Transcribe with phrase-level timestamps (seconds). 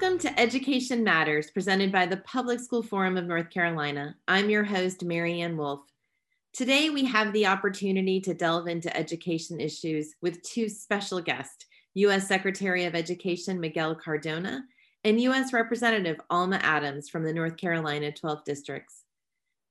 [0.00, 4.14] Welcome to Education Matters, presented by the Public School Forum of North Carolina.
[4.28, 5.80] I'm your host, Mary Ann Wolf.
[6.52, 12.28] Today, we have the opportunity to delve into education issues with two special guests, U.S.
[12.28, 14.62] Secretary of Education Miguel Cardona
[15.02, 15.52] and U.S.
[15.52, 19.02] Representative Alma Adams from the North Carolina 12 districts.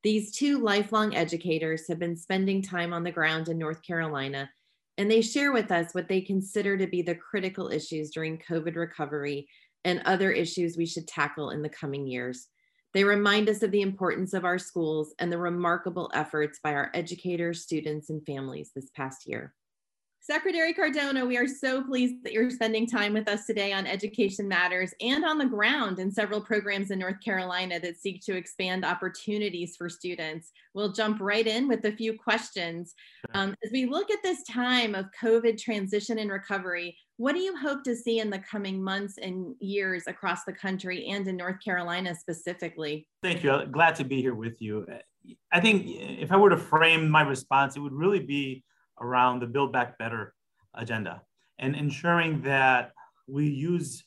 [0.03, 4.49] These two lifelong educators have been spending time on the ground in North Carolina,
[4.97, 8.75] and they share with us what they consider to be the critical issues during COVID
[8.75, 9.47] recovery
[9.85, 12.47] and other issues we should tackle in the coming years.
[12.93, 16.89] They remind us of the importance of our schools and the remarkable efforts by our
[16.93, 19.53] educators, students, and families this past year.
[20.29, 24.45] Secretary Cardona, we are so pleased that you're spending time with us today on Education
[24.45, 28.83] Matters and on the ground in several programs in North Carolina that seek to expand
[28.83, 30.51] opportunities for students.
[30.73, 32.93] We'll jump right in with a few questions.
[33.33, 37.57] Um, as we look at this time of COVID transition and recovery, what do you
[37.57, 41.59] hope to see in the coming months and years across the country and in North
[41.63, 43.07] Carolina specifically?
[43.23, 43.65] Thank you.
[43.71, 44.85] Glad to be here with you.
[45.51, 48.63] I think if I were to frame my response, it would really be
[49.01, 50.35] around the Build Back Better
[50.75, 51.23] agenda
[51.57, 52.91] and ensuring that
[53.27, 54.03] we use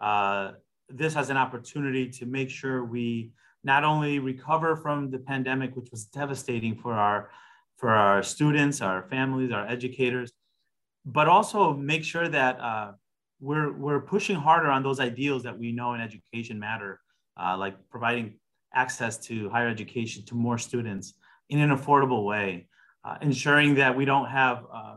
[0.00, 0.52] uh,
[0.88, 3.32] this as an opportunity to make sure we
[3.64, 7.30] not only recover from the pandemic, which was devastating for our
[7.76, 10.32] for our students, our families, our educators,
[11.06, 12.92] but also make sure that uh,
[13.40, 17.00] we're we're pushing harder on those ideals that we know in education matter,
[17.40, 18.34] uh, like providing
[18.74, 21.14] access to higher education to more students
[21.48, 22.66] in an affordable way,
[23.04, 24.96] uh, ensuring that we don't have uh,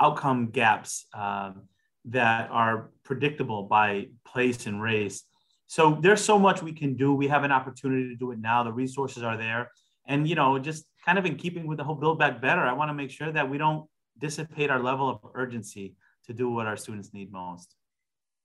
[0.00, 1.62] outcome gaps um,
[2.04, 5.24] that are predictable by place and race.
[5.66, 7.14] So there's so much we can do.
[7.14, 8.62] We have an opportunity to do it now.
[8.62, 9.70] The resources are there.
[10.06, 12.72] And, you know, just kind of in keeping with the whole Build Back Better, I
[12.72, 15.96] want to make sure that we don't dissipate our level of urgency
[16.26, 17.74] to do what our students need most.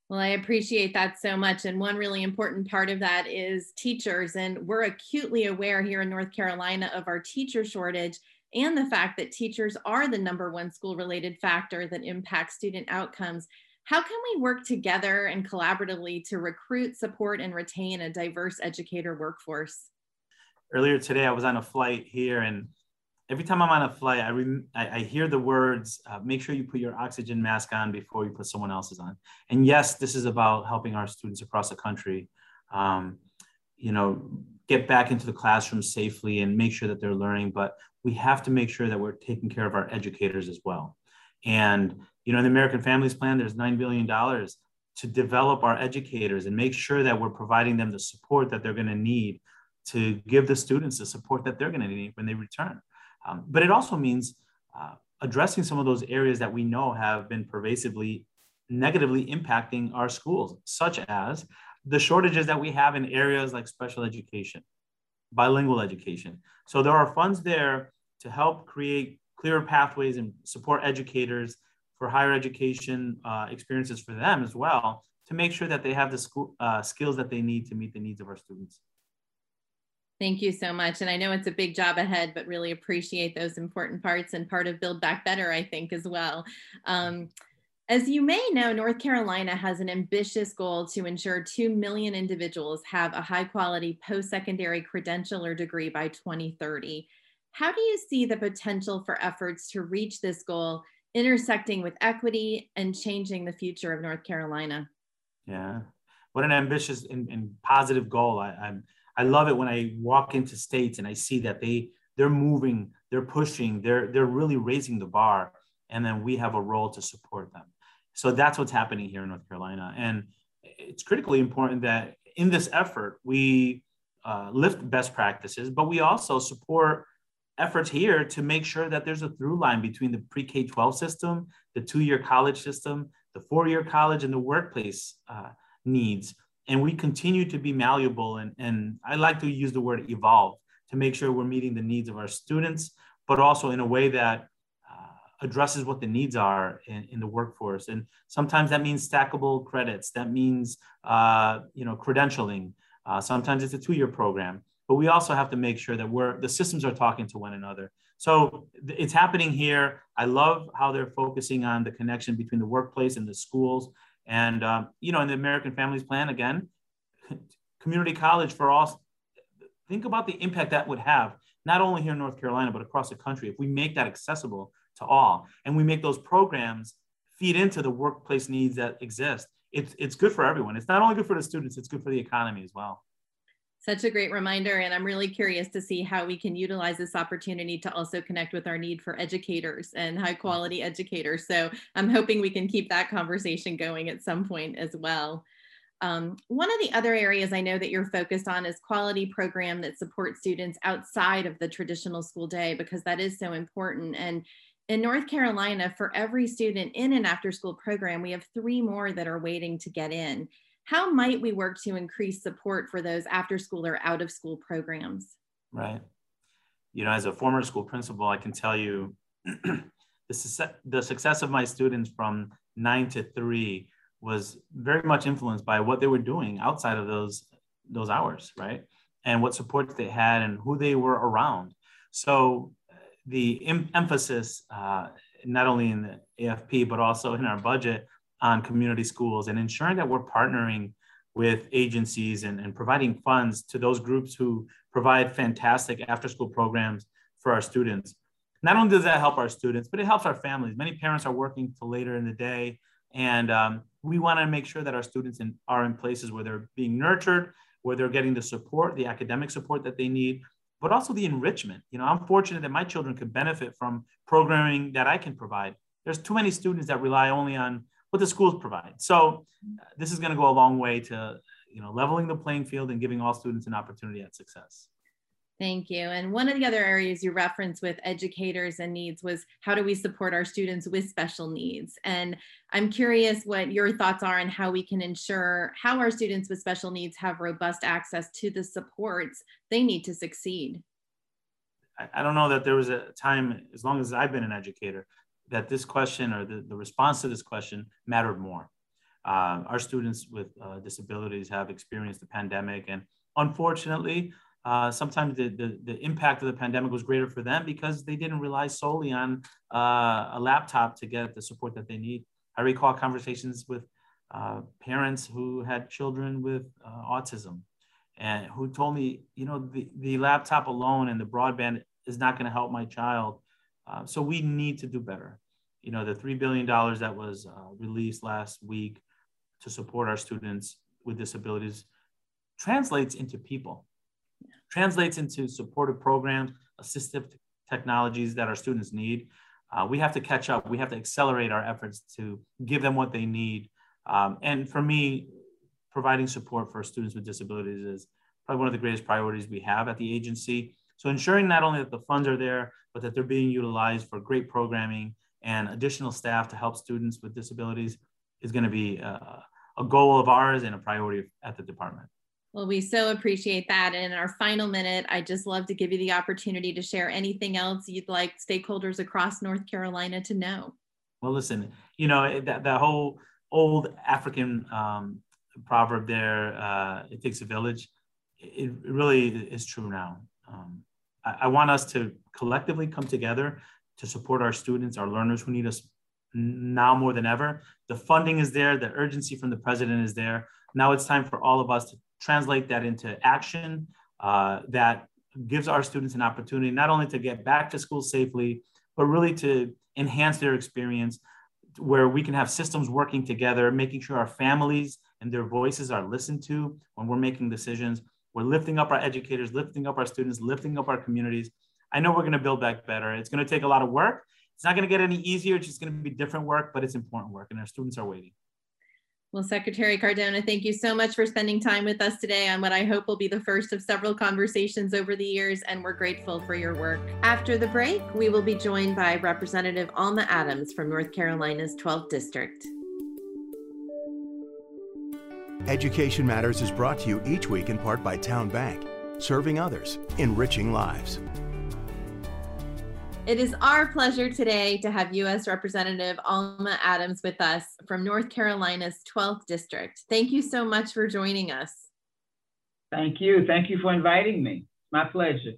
[0.09, 1.66] Well, I appreciate that so much.
[1.66, 4.38] And one really important part of that is teachers.
[4.38, 8.17] And we're acutely aware here in North Carolina of our teacher shortage
[8.53, 12.88] and the fact that teachers are the number one school related factor that impacts student
[12.89, 13.47] outcomes.
[13.83, 19.17] How can we work together and collaboratively to recruit, support, and retain a diverse educator
[19.17, 19.89] workforce?
[20.73, 22.67] Earlier today, I was on a flight here, and
[23.29, 24.31] every time I'm on a flight, I,
[24.75, 28.25] I, I hear the words, uh, make sure you put your oxygen mask on before
[28.25, 29.17] you put someone else's on.
[29.49, 32.29] And yes, this is about helping our students across the country,
[32.71, 33.17] um,
[33.75, 34.29] you know,
[34.67, 37.51] get back into the classroom safely and make sure that they're learning.
[37.51, 40.95] But we have to make sure that we're taking care of our educators as well.
[41.45, 41.95] And,
[42.25, 46.55] you know, in the American Families Plan, there's $9 billion to develop our educators and
[46.55, 49.39] make sure that we're providing them the support that they're going to need
[49.85, 52.81] to give the students the support that they're going to need when they return.
[53.27, 54.35] Um, but it also means
[54.77, 58.25] uh, addressing some of those areas that we know have been pervasively
[58.69, 61.45] negatively impacting our schools, such as
[61.85, 64.63] the shortages that we have in areas like special education,
[65.31, 66.39] bilingual education.
[66.67, 71.55] So there are funds there to help create clearer pathways and support educators
[71.97, 76.11] for higher education uh, experiences for them as well to make sure that they have
[76.11, 78.79] the school, uh, skills that they need to meet the needs of our students.
[80.19, 81.01] Thank you so much.
[81.01, 84.50] And I know it's a big job ahead, but really appreciate those important parts and
[84.50, 86.44] part of Build Back Better, I think, as well.
[86.85, 87.29] Um,
[87.89, 92.81] as you may know, North Carolina has an ambitious goal to ensure 2 million individuals
[92.89, 97.07] have a high quality post secondary credential or degree by 2030.
[97.51, 100.83] How do you see the potential for efforts to reach this goal
[101.13, 104.89] intersecting with equity and changing the future of North Carolina?
[105.45, 105.79] Yeah,
[106.33, 108.39] what an ambitious and, and positive goal.
[108.39, 108.83] I, I'm,
[109.17, 112.91] I love it when I walk into states and I see that they they're moving,
[113.11, 115.51] they're pushing, they're they're really raising the bar,
[115.89, 117.66] and then we have a role to support them.
[118.13, 120.27] So that's what's happening here in North Carolina, and
[120.63, 123.83] it's critically important that in this effort we
[124.25, 127.06] uh, lift best practices, but we also support
[127.57, 131.47] efforts here to make sure that there's a through line between the pre-K 12 system,
[131.75, 135.50] the two-year college system, the four-year college, and the workplace uh,
[135.86, 136.36] needs.
[136.67, 140.57] And we continue to be malleable, and, and I like to use the word evolve
[140.89, 142.91] to make sure we're meeting the needs of our students,
[143.27, 144.47] but also in a way that
[144.89, 145.07] uh,
[145.41, 147.87] addresses what the needs are in, in, the workforce.
[147.87, 150.11] And sometimes that means stackable credits.
[150.11, 152.71] That means, uh, you know, credentialing.
[153.05, 156.39] Uh, sometimes it's a two-year program but we also have to make sure that we're
[156.39, 157.91] the systems are talking to one another.
[158.17, 160.01] So it's happening here.
[160.15, 163.89] I love how they're focusing on the connection between the workplace and the schools.
[164.27, 166.68] And um, you know, in the American Families Plan, again,
[167.81, 169.01] community college for all.
[169.89, 171.35] Think about the impact that would have
[171.65, 174.74] not only here in North Carolina but across the country if we make that accessible
[174.97, 176.95] to all, and we make those programs
[177.39, 180.75] feed into the workplace needs that exist it's it's good for everyone.
[180.77, 183.03] It's not only good for the students, it's good for the economy as well.
[183.88, 184.80] Such a great reminder.
[184.80, 188.51] And I'm really curious to see how we can utilize this opportunity to also connect
[188.51, 191.48] with our need for educators and high quality educators.
[191.48, 195.45] So I'm hoping we can keep that conversation going at some point as well.
[196.01, 199.80] Um, one of the other areas I know that you're focused on is quality program
[199.81, 204.18] that supports students outside of the traditional school day because that is so important.
[204.18, 204.45] And
[204.89, 209.13] in North Carolina, for every student in an after school program, we have three more
[209.13, 210.50] that are waiting to get in.
[210.88, 214.56] How might we work to increase support for those after school or out of school
[214.56, 215.36] programs?
[215.74, 216.00] Right.
[216.94, 219.13] You know, as a former school principal, I can tell you
[219.45, 223.89] the, the success of my students from nine to three
[224.22, 227.45] was very much influenced by what they were doing outside of those
[227.89, 228.84] those hours, right?
[229.25, 231.74] And what supports they had and who they were around.
[232.12, 232.72] So
[233.25, 235.07] the em- emphasis, uh,
[235.44, 238.07] not only in the AFP, but also in our budget
[238.42, 240.92] on community schools and ensuring that we're partnering
[241.36, 247.06] with agencies and, and providing funds to those groups who provide fantastic after school programs
[247.39, 248.16] for our students.
[248.63, 250.75] Not only does that help our students, but it helps our families.
[250.75, 252.80] Many parents are working till later in the day.
[253.13, 256.44] And um, we want to make sure that our students in, are in places where
[256.44, 257.54] they're being nurtured,
[257.84, 260.42] where they're getting the support, the academic support that they need,
[260.81, 261.84] but also the enrichment.
[261.92, 265.75] You know, I'm fortunate that my children could benefit from programming that I can provide.
[266.04, 268.94] There's too many students that rely only on what the schools provide.
[268.98, 269.45] So
[269.80, 271.39] uh, this is going to go a long way to,
[271.74, 274.88] you know, leveling the playing field and giving all students an opportunity at success.
[275.59, 276.09] Thank you.
[276.09, 279.83] And one of the other areas you referenced with educators and needs was how do
[279.83, 281.95] we support our students with special needs?
[282.04, 282.38] And
[282.74, 286.60] I'm curious what your thoughts are on how we can ensure how our students with
[286.60, 290.83] special needs have robust access to the supports they need to succeed.
[292.13, 295.07] I don't know that there was a time, as long as I've been an educator,
[295.49, 298.69] that this question or the, the response to this question mattered more.
[299.25, 303.01] Uh, our students with uh, disabilities have experienced the pandemic, and
[303.35, 304.31] unfortunately,
[304.67, 308.17] uh, sometimes the, the, the, impact of the pandemic was greater for them because they
[308.17, 309.41] didn't rely solely on
[309.73, 312.25] uh, a laptop to get the support that they need.
[312.57, 313.85] I recall conversations with
[314.31, 317.61] uh, parents who had children with uh, autism
[318.17, 322.38] and who told me, you know, the, the laptop alone and the broadband is not
[322.38, 323.39] going to help my child.
[323.89, 325.39] Uh, so we need to do better.
[325.81, 329.01] You know, the $3 billion that was uh, released last week
[329.62, 331.86] to support our students with disabilities
[332.60, 333.86] translates into people
[334.72, 336.51] translates into supportive programs,
[336.81, 337.25] assistive
[337.69, 339.28] technologies that our students need.
[339.72, 340.69] Uh, we have to catch up.
[340.69, 343.69] We have to accelerate our efforts to give them what they need.
[344.06, 345.28] Um, and for me,
[345.92, 348.07] providing support for students with disabilities is
[348.45, 350.75] probably one of the greatest priorities we have at the agency.
[350.95, 354.19] So ensuring not only that the funds are there, but that they're being utilized for
[354.19, 355.13] great programming
[355.44, 357.99] and additional staff to help students with disabilities
[358.41, 359.38] is going to be uh,
[359.77, 362.07] a goal of ours and a priority at the department.
[362.53, 363.94] Well, we so appreciate that.
[363.94, 367.07] And in our final minute, I just love to give you the opportunity to share
[367.07, 370.73] anything else you'd like stakeholders across North Carolina to know.
[371.21, 373.19] Well, listen, you know, that, that whole
[373.51, 375.19] old African um,
[375.65, 377.89] proverb there, uh, it takes a village,
[378.39, 380.17] it, it really is true now.
[380.51, 380.81] Um,
[381.41, 383.60] I, want us to collectively come together
[383.98, 385.88] to support our students, our learners who need us
[386.34, 387.62] now more than ever.
[387.88, 390.48] The funding is there, the urgency from the president is there.
[390.75, 393.88] Now it's time for all of us to translate that into action
[394.19, 395.07] uh, that
[395.48, 398.62] gives our students an opportunity not only to get back to school safely,
[398.96, 401.19] but really to enhance their experience
[401.77, 406.07] where we can have systems working together, making sure our families and their voices are
[406.07, 408.01] listened to when we're making decisions.
[408.38, 411.50] We're lifting up our educators, lifting up our students, lifting up our communities.
[411.91, 413.15] I know we're going to build back better.
[413.15, 414.25] It's going to take a lot of work.
[414.53, 415.56] It's not going to get any easier.
[415.56, 418.06] It's just going to be different work, but it's important work, and our students are
[418.06, 418.34] waiting.
[419.32, 422.72] Well, Secretary Cardona, thank you so much for spending time with us today on what
[422.72, 426.39] I hope will be the first of several conversations over the years, and we're grateful
[426.41, 427.00] for your work.
[427.24, 432.10] After the break, we will be joined by Representative Alma Adams from North Carolina's 12th
[432.10, 432.67] District.
[435.67, 438.88] Education Matters is brought to you each week in part by Town Bank,
[439.19, 441.19] serving others, enriching lives.
[443.25, 445.45] It is our pleasure today to have U.S.
[445.45, 450.01] Representative Alma Adams with us from North Carolina's 12th District.
[450.09, 451.74] Thank you so much for joining us.
[452.89, 453.45] Thank you.
[453.45, 454.63] Thank you for inviting me.
[454.93, 455.55] My pleasure.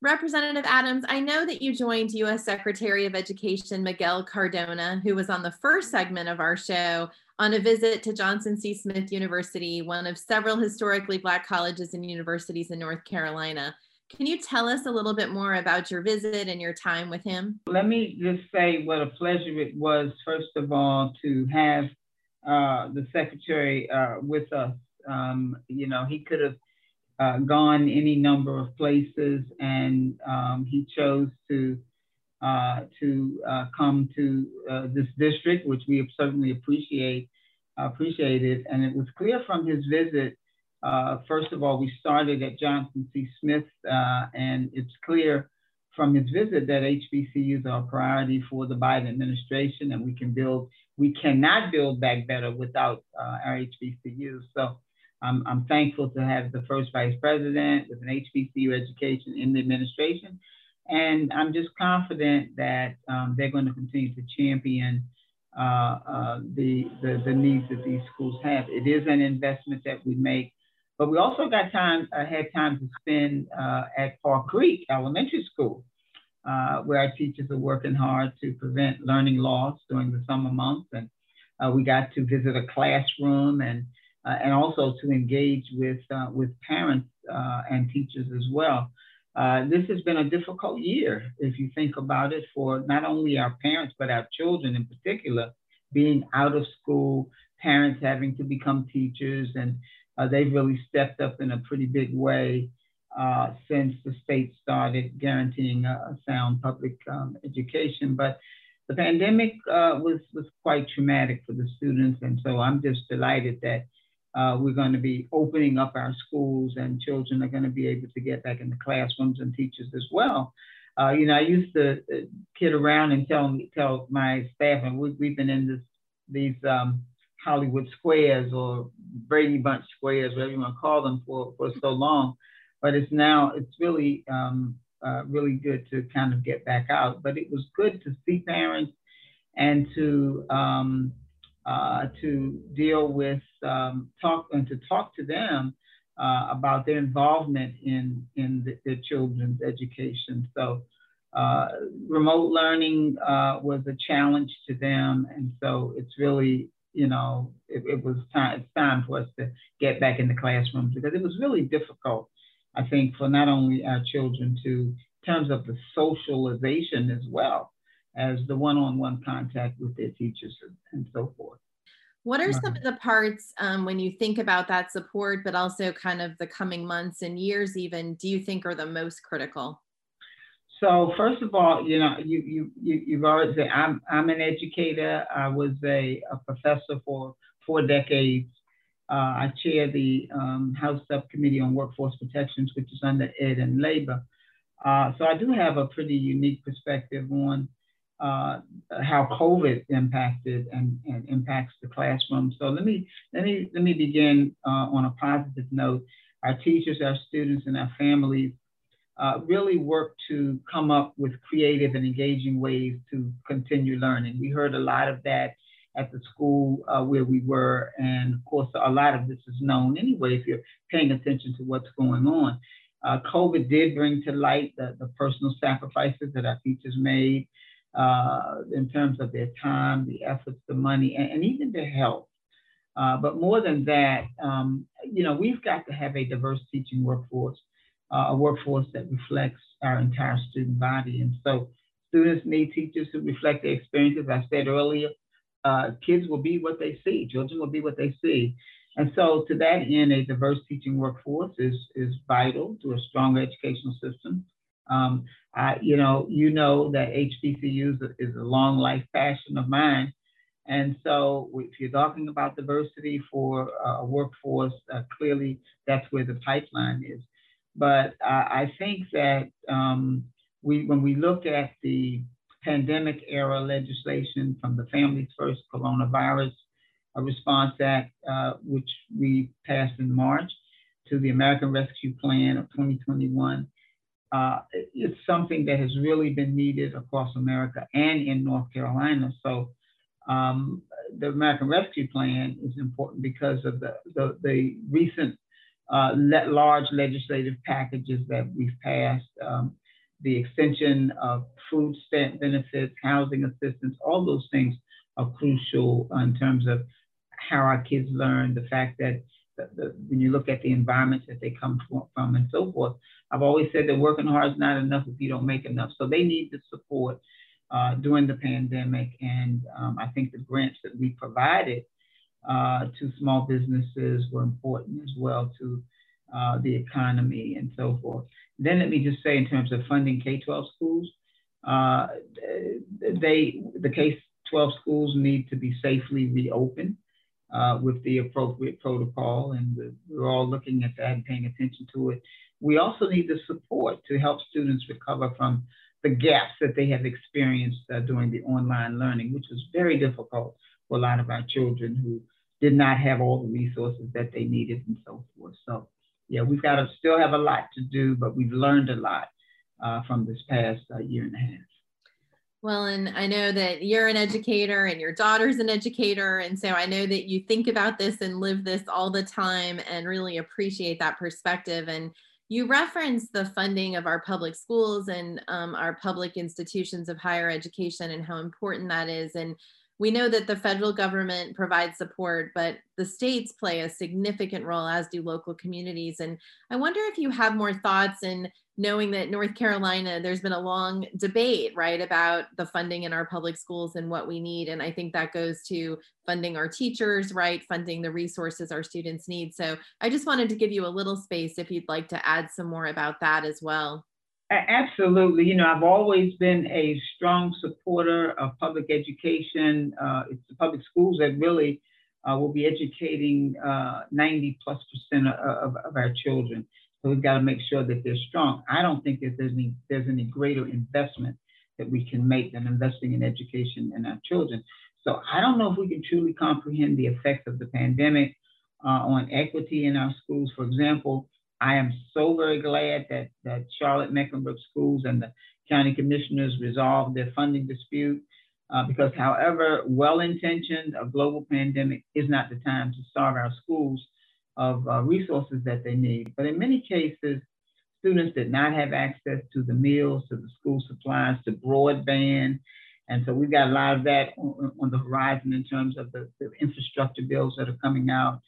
[0.00, 2.44] Representative Adams, I know that you joined U.S.
[2.44, 7.54] Secretary of Education Miguel Cardona, who was on the first segment of our show, on
[7.54, 8.74] a visit to Johnson C.
[8.74, 13.74] Smith University, one of several historically Black colleges and universities in North Carolina.
[14.14, 17.22] Can you tell us a little bit more about your visit and your time with
[17.22, 17.60] him?
[17.66, 21.84] Let me just say what a pleasure it was, first of all, to have
[22.46, 24.74] uh, the secretary uh, with us.
[25.06, 26.56] Um, you know, he could have
[27.20, 31.78] uh, gone any number of places, and um, he chose to
[32.40, 37.28] uh, to uh, come to uh, this district, which we certainly appreciate
[37.76, 38.66] appreciated.
[38.70, 40.36] And it was clear from his visit.
[41.28, 43.28] first of all, we started at Johnson C.
[43.40, 45.48] Smith, and it's clear
[45.94, 50.32] from his visit that HBCUs are a priority for the Biden administration, and we can
[50.32, 50.70] build.
[50.96, 54.42] We cannot build back better without our HBCUs.
[54.56, 54.78] So
[55.22, 59.60] I'm, I'm thankful to have the first vice president with an HBCU education in the
[59.60, 60.38] administration.
[60.88, 65.04] And I'm just confident that um, they're going to continue to champion
[65.58, 68.66] uh, uh, the, the, the, needs that these schools have.
[68.68, 70.52] It is an investment that we make,
[70.98, 75.44] but we also got time, uh, had time to spend uh, at Paw Creek Elementary
[75.52, 75.84] School,
[76.48, 80.88] uh, where our teachers are working hard to prevent learning loss during the summer months.
[80.92, 81.10] And
[81.58, 83.86] uh, we got to visit a classroom and
[84.24, 86.00] and also to engage with,
[86.32, 88.90] with parents and teachers as well.
[89.36, 93.56] This has been a difficult year, if you think about it, for not only our
[93.62, 95.52] parents, but our children in particular,
[95.92, 97.30] being out of school,
[97.60, 99.78] parents having to become teachers, and
[100.30, 102.68] they've really stepped up in a pretty big way
[103.18, 108.14] uh, since the state started guaranteeing a, a sound public um, education.
[108.14, 108.38] But
[108.88, 113.60] the pandemic uh, was was quite traumatic for the students, and so I'm just delighted
[113.62, 113.86] that
[114.34, 117.86] uh, we're going to be opening up our schools and children are going to be
[117.88, 120.52] able to get back in the classrooms and teachers as well.
[120.98, 122.16] Uh, you know, I used to uh,
[122.58, 125.80] kid around and tell tell my staff, and we, have been in this
[126.28, 127.02] these um,
[127.44, 131.90] Hollywood squares or Brady Bunch squares, whatever you want to call them, for for so
[131.90, 132.34] long.
[132.82, 137.22] But it's now it's really um, uh, really good to kind of get back out.
[137.22, 138.92] But it was good to see parents
[139.56, 141.12] and to um,
[141.68, 145.74] uh, to deal with um, talk and to talk to them
[146.18, 150.48] uh, about their involvement in in the, their children's education.
[150.56, 150.82] So
[151.34, 151.68] uh,
[152.08, 157.82] remote learning uh, was a challenge to them, and so it's really you know it,
[157.86, 161.22] it, was time it's time for us to get back in the classrooms because it
[161.22, 162.30] was really difficult.
[162.74, 164.96] I think for not only our children to in
[165.34, 167.72] terms of the socialization as well
[168.18, 170.54] as the one-on-one contact with their teachers
[170.92, 171.60] and so forth.
[172.24, 175.92] What are some of the parts um, when you think about that support, but also
[175.92, 179.80] kind of the coming months and years, even, do you think are the most critical?
[180.80, 184.40] So first of all, you know, you you you you've already said I'm I'm an
[184.40, 185.24] educator.
[185.34, 187.34] I was a, a professor for
[187.66, 188.48] four decades.
[189.10, 193.80] Uh, I chair the um, House Subcommittee on Workforce Protections, which is under Ed and
[193.80, 194.22] Labor.
[194.84, 197.68] Uh, so I do have a pretty unique perspective on
[198.20, 198.60] uh,
[199.02, 202.54] how COVID impacted and, and, impacts the classroom.
[202.58, 206.04] So let me let me let me begin uh, on a positive note.
[206.42, 208.52] Our teachers, our students, and our families
[209.18, 214.38] uh, really work to come up with creative and engaging ways to continue learning.
[214.40, 215.54] We heard a lot of that
[215.96, 219.56] at the school uh, where we were, and of course, a lot of this is
[219.60, 220.60] known anyway if you're
[220.90, 222.60] paying attention to what's going on.
[223.04, 227.48] Uh, COVID did bring to light the, the personal sacrifices that our teachers made
[227.94, 232.26] uh, in terms of their time, the efforts, the money, and, and even their health.
[232.96, 237.04] Uh, but more than that, um, you know, we've got to have a diverse teaching
[237.04, 237.58] workforce,
[238.12, 241.20] uh, a workforce that reflects our entire student body.
[241.20, 241.68] And so
[242.08, 244.28] students need teachers who reflect their experiences.
[244.28, 245.10] I said earlier,
[245.64, 248.56] uh, kids will be what they see, children will be what they see.
[248.96, 253.42] And so to that end, a diverse teaching workforce is, is vital to a stronger
[253.42, 254.44] educational system.
[254.90, 260.12] Um, I, you know, you know that HBCUs is a long life passion of mine.
[260.66, 266.38] And so if you're talking about diversity for a workforce, uh, clearly that's where the
[266.44, 267.20] pipeline is.
[267.74, 270.24] But uh, I think that um,
[270.62, 272.22] we, when we look at the
[272.64, 276.52] pandemic era legislation from the Families First Coronavirus
[277.16, 280.50] Response Act, uh, which we passed in March,
[281.08, 283.66] to the American Rescue Plan of 2021,
[284.32, 289.32] uh, it's something that has really been needed across America and in North Carolina.
[289.42, 289.70] So
[290.28, 290.82] um,
[291.18, 295.36] the American Rescue Plan is important because of the, the, the recent
[295.90, 299.74] uh, le- large legislative packages that we've passed, um,
[300.20, 304.74] the extension of food stamp benefits, housing assistance, all those things
[305.16, 306.84] are crucial in terms of
[307.30, 309.22] how our kids learn, the fact that
[309.56, 312.94] the, the, when you look at the environments that they come from and so forth.
[313.30, 315.90] I've always said that working hard is not enough if you don't make enough.
[315.98, 317.20] So they need the support
[317.70, 319.10] uh, during the pandemic.
[319.20, 321.84] And um, I think the grants that we provided
[322.48, 325.82] uh, to small businesses were important as well to
[326.34, 328.24] uh, the economy and so forth.
[328.58, 331.08] Then let me just say, in terms of funding K-12 schools,
[331.66, 332.08] uh,
[333.00, 336.96] they the K-12 schools need to be safely reopened
[337.52, 339.76] uh, with the appropriate protocol, and
[340.08, 342.22] we're all looking at that and paying attention to it.
[342.60, 345.64] We also need the support to help students recover from
[346.02, 350.56] the gaps that they have experienced uh, during the online learning, which was very difficult
[350.88, 352.20] for a lot of our children who
[352.60, 355.54] did not have all the resources that they needed and so forth.
[355.66, 355.88] So
[356.28, 359.28] yeah, we've got to still have a lot to do, but we've learned a lot
[359.82, 361.68] uh, from this past uh, year and a half.
[362.60, 366.40] Well, and I know that you're an educator and your daughter's an educator.
[366.40, 369.80] And so I know that you think about this and live this all the time
[369.88, 371.88] and really appreciate that perspective.
[371.88, 372.10] And
[372.48, 377.50] you referenced the funding of our public schools and um, our public institutions of higher
[377.50, 379.34] education and how important that is.
[379.34, 379.54] And
[379.98, 384.86] we know that the federal government provides support, but the states play a significant role,
[384.86, 386.20] as do local communities.
[386.20, 386.38] And
[386.70, 390.60] I wonder if you have more thoughts in knowing that North Carolina, there's been a
[390.60, 394.68] long debate, right, about the funding in our public schools and what we need.
[394.68, 399.28] And I think that goes to funding our teachers, right, funding the resources our students
[399.28, 399.52] need.
[399.52, 402.50] So I just wanted to give you a little space if you'd like to add
[402.54, 404.06] some more about that as well.
[404.50, 405.44] Absolutely.
[405.44, 409.92] You know, I've always been a strong supporter of public education.
[410.00, 411.82] Uh, it's the public schools that really
[412.28, 416.66] uh, will be educating uh, 90 plus percent of, of, our children.
[417.02, 418.62] So we've got to make sure that they're strong.
[418.68, 421.36] I don't think that there's any, there's any greater investment
[421.78, 424.64] that we can make than investing in education and our children.
[425.02, 428.36] So I don't know if we can truly comprehend the effects of the pandemic
[428.84, 430.52] uh, on equity in our schools.
[430.56, 431.28] For example,
[431.60, 435.32] I am so very glad that, that Charlotte Mecklenburg Schools and the
[435.68, 438.22] county commissioners resolved their funding dispute
[438.70, 444.04] uh, because however well-intentioned a global pandemic is not the time to starve our schools
[444.58, 446.34] of uh, resources that they need.
[446.36, 447.40] But in many cases,
[448.00, 452.58] students did not have access to the meals, to the school supplies, to broadband.
[453.08, 456.12] And so we've got a lot of that on, on the horizon in terms of
[456.12, 458.40] the, the infrastructure bills that are coming out.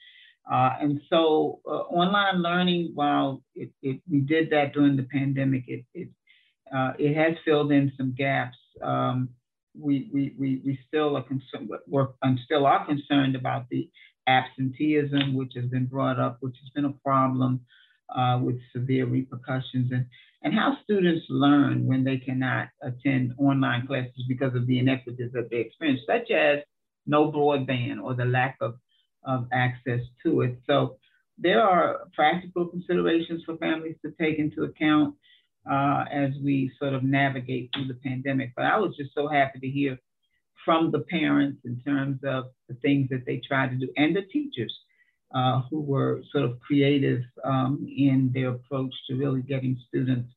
[0.51, 5.65] Uh, and so uh, online learning, while it, it, we did that during the pandemic,
[5.69, 6.09] it, it,
[6.75, 8.57] uh, it has filled in some gaps.
[8.83, 9.29] Um,
[9.79, 11.71] we, we, we, we still are concerned,
[12.45, 13.89] still are concerned about the
[14.27, 17.61] absenteeism, which has been brought up, which has been a problem
[18.15, 20.07] uh, with severe repercussions, and,
[20.43, 25.49] and how students learn when they cannot attend online classes because of the inequities that
[25.51, 26.59] they experience, such as
[27.07, 28.75] no broadband or the lack of
[29.25, 30.59] of access to it.
[30.67, 30.97] So
[31.37, 35.15] there are practical considerations for families to take into account
[35.71, 38.53] uh, as we sort of navigate through the pandemic.
[38.57, 39.99] But I was just so happy to hear
[40.65, 44.23] from the parents in terms of the things that they tried to do and the
[44.23, 44.75] teachers
[45.35, 50.31] uh, who were sort of creative um, in their approach to really getting students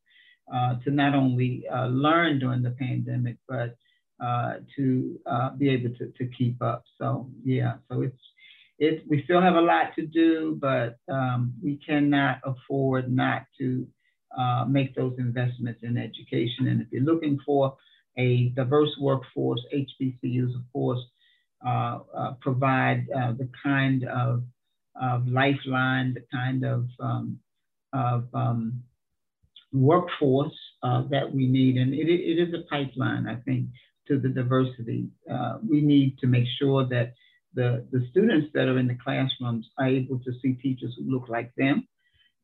[0.54, 3.76] uh, to not only uh, learn during the pandemic, but
[4.24, 6.84] uh, to uh, be able to, to keep up.
[7.00, 8.22] So yeah, so it's
[8.80, 13.88] it, we still have a lot to do, but um, we cannot afford not to
[14.38, 16.68] uh, make those investments in education.
[16.68, 17.78] And if you're looking for
[18.18, 21.00] a diverse workforce, HBCUs, of course,
[21.66, 24.44] uh, uh, provide uh, the kind of,
[25.02, 27.40] of, lifeline, the kind of, um,
[27.94, 28.84] of um,
[29.72, 31.78] workforce uh, that we need.
[31.78, 33.68] And it, it is a pipeline, I think,
[34.08, 35.08] to the diversity.
[35.30, 37.14] Uh, we need to make sure that
[37.54, 41.30] the, the students that are in the classrooms are able to see teachers who look
[41.30, 41.88] like them,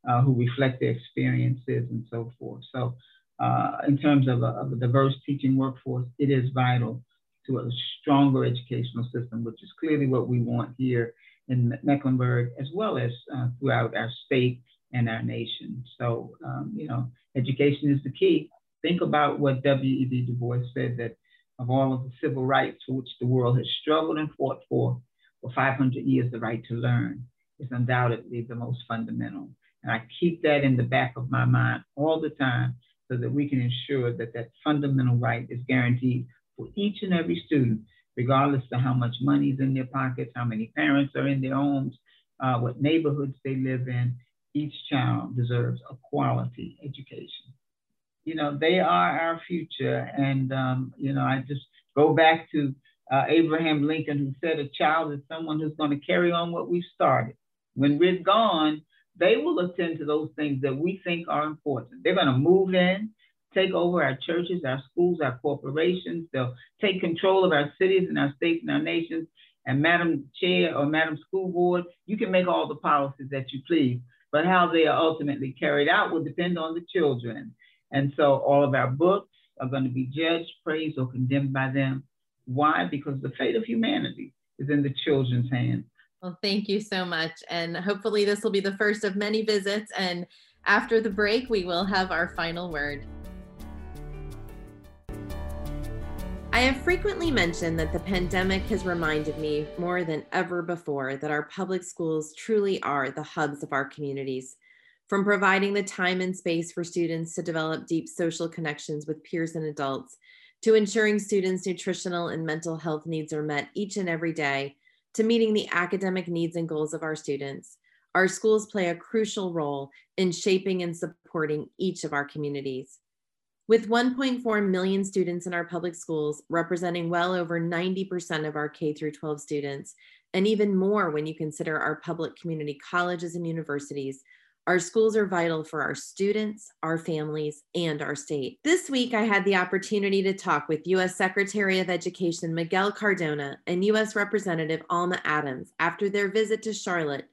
[0.08, 2.64] uh, who reflect their experiences and so forth.
[2.74, 2.96] So
[3.40, 7.02] uh, in terms of a, of a, diverse teaching workforce, it is vital
[7.48, 7.70] to a
[8.02, 11.14] stronger educational system, which is clearly what we want here
[11.48, 14.62] in Mecklenburg, as well as uh, throughout our state
[14.94, 15.84] and our nation.
[15.98, 18.50] So, um, you know, education is the key.
[18.82, 20.26] Think about what W.E.B.
[20.26, 21.16] Du Bois said that
[21.60, 25.02] of all of the civil rights for which the world has struggled and fought for
[25.42, 27.24] for 500 years, the right to learn
[27.60, 29.50] is undoubtedly the most fundamental.
[29.84, 32.76] And I keep that in the back of my mind all the time
[33.10, 37.42] so that we can ensure that that fundamental right is guaranteed for each and every
[37.46, 37.82] student,
[38.16, 41.56] regardless of how much money is in their pockets, how many parents are in their
[41.56, 41.96] homes,
[42.40, 44.16] uh, what neighborhoods they live in.
[44.54, 47.54] Each child deserves a quality education
[48.30, 50.10] you know, they are our future.
[50.16, 51.62] And, um, you know, I just
[51.96, 52.76] go back to
[53.12, 56.70] uh, Abraham Lincoln, who said a child is someone who's going to carry on what
[56.70, 57.36] we started.
[57.74, 58.84] When we're gone,
[59.20, 62.04] they will attend to those things that we think are important.
[62.04, 63.10] They're going to move in,
[63.54, 66.28] take over our churches, our schools, our corporations.
[66.32, 69.28] They'll take control of our cities and our states and our nations.
[69.66, 73.62] And Madam Chair or Madam School Board, you can make all the policies that you
[73.68, 74.00] please,
[74.32, 77.54] but how they are ultimately carried out will depend on the children.
[77.92, 79.30] And so all of our books
[79.60, 82.04] are going to be judged, praised, or condemned by them.
[82.46, 82.88] Why?
[82.90, 85.86] Because the fate of humanity is in the children's hands.
[86.22, 87.32] Well, thank you so much.
[87.50, 89.92] And hopefully, this will be the first of many visits.
[89.98, 90.28] And
[90.66, 93.06] after the break, we will have our final word.
[96.52, 101.32] I have frequently mentioned that the pandemic has reminded me more than ever before that
[101.32, 104.58] our public schools truly are the hubs of our communities.
[105.08, 109.56] From providing the time and space for students to develop deep social connections with peers
[109.56, 110.18] and adults,
[110.64, 114.76] to ensuring students' nutritional and mental health needs are met each and every day,
[115.16, 117.78] to meeting the academic needs and goals of our students.
[118.16, 123.00] Our schools play a crucial role in shaping and supporting each of our communities.
[123.68, 128.94] With 1.4 million students in our public schools, representing well over 90% of our K
[128.94, 129.94] through 12 students,
[130.34, 134.24] and even more when you consider our public community colleges and universities,
[134.70, 138.60] our schools are vital for our students, our families, and our state.
[138.64, 141.16] This week, I had the opportunity to talk with U.S.
[141.16, 144.16] Secretary of Education Miguel Cardona and U.S.
[144.16, 147.26] Representative Alma Adams after their visit to Charlotte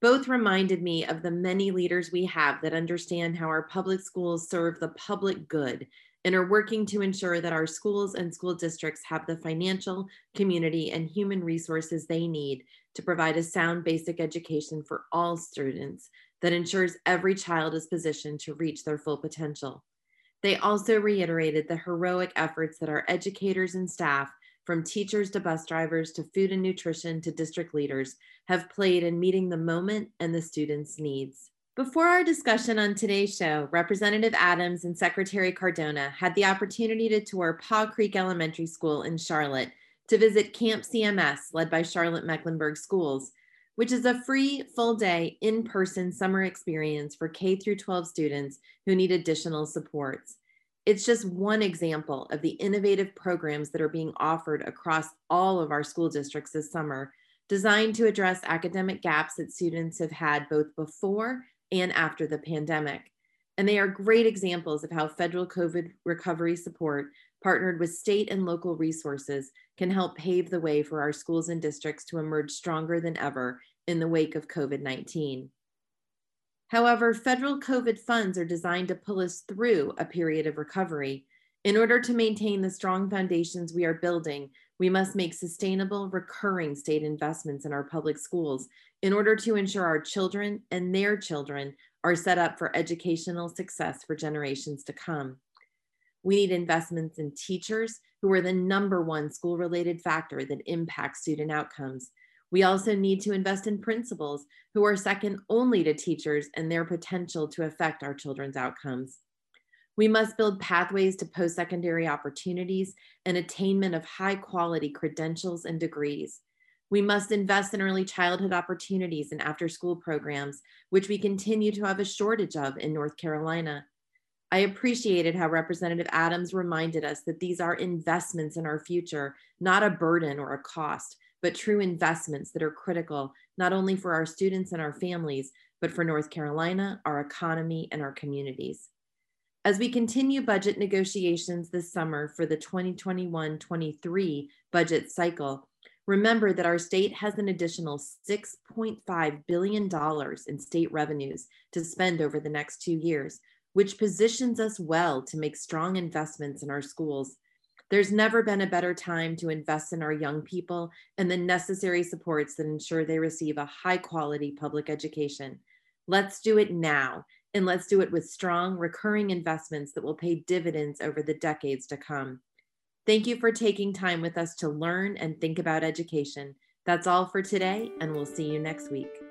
[0.00, 4.48] both reminded me of the many leaders we have that understand how our public schools
[4.48, 5.86] serve the public good
[6.24, 10.90] and are working to ensure that our schools and school districts have the financial, community,
[10.92, 16.08] and human resources they need to provide a sound basic education for all students
[16.42, 19.84] that ensures every child is positioned to reach their full potential.
[20.42, 24.30] They also reiterated the heroic efforts that our educators and staff
[24.68, 28.16] from teachers to bus drivers to food and nutrition to district leaders,
[28.48, 31.52] have played in meeting the moment and the students' needs.
[31.74, 37.24] Before our discussion on today's show, Representative Adams and Secretary Cardona had the opportunity to
[37.24, 39.70] tour Paw Creek Elementary School in Charlotte
[40.08, 43.32] to visit Camp CMS, led by Charlotte Mecklenburg Schools,
[43.78, 48.58] which is a free, full day, in person summer experience for K through 12 students
[48.84, 50.38] who need additional supports.
[50.84, 55.70] It's just one example of the innovative programs that are being offered across all of
[55.70, 57.12] our school districts this summer,
[57.48, 63.12] designed to address academic gaps that students have had both before and after the pandemic.
[63.58, 68.44] And they are great examples of how federal COVID recovery support, partnered with state and
[68.44, 73.00] local resources, can help pave the way for our schools and districts to emerge stronger
[73.00, 75.50] than ever in the wake of COVID 19.
[76.68, 81.24] However, federal COVID funds are designed to pull us through a period of recovery.
[81.64, 86.74] In order to maintain the strong foundations we are building, we must make sustainable, recurring
[86.74, 88.68] state investments in our public schools
[89.02, 91.74] in order to ensure our children and their children
[92.04, 95.36] are set up for educational success for generations to come.
[96.28, 101.22] We need investments in teachers who are the number one school related factor that impacts
[101.22, 102.10] student outcomes.
[102.50, 106.84] We also need to invest in principals who are second only to teachers and their
[106.84, 109.20] potential to affect our children's outcomes.
[109.96, 112.92] We must build pathways to post secondary opportunities
[113.24, 116.42] and attainment of high quality credentials and degrees.
[116.90, 120.60] We must invest in early childhood opportunities and after school programs,
[120.90, 123.86] which we continue to have a shortage of in North Carolina.
[124.50, 129.82] I appreciated how Representative Adams reminded us that these are investments in our future, not
[129.82, 134.24] a burden or a cost, but true investments that are critical not only for our
[134.24, 138.88] students and our families, but for North Carolina, our economy, and our communities.
[139.64, 145.68] As we continue budget negotiations this summer for the 2021 23 budget cycle,
[146.06, 149.90] remember that our state has an additional $6.5 billion
[150.46, 153.40] in state revenues to spend over the next two years,
[153.78, 157.36] which positions us well to make strong investments in our schools
[157.90, 162.02] there's never been a better time to invest in our young people and the necessary
[162.02, 165.58] supports that ensure they receive a high quality public education.
[166.06, 170.44] Let's do it now, and let's do it with strong, recurring investments that will pay
[170.46, 172.40] dividends over the decades to come.
[173.06, 176.54] Thank you for taking time with us to learn and think about education.
[176.84, 179.27] That's all for today, and we'll see you next week.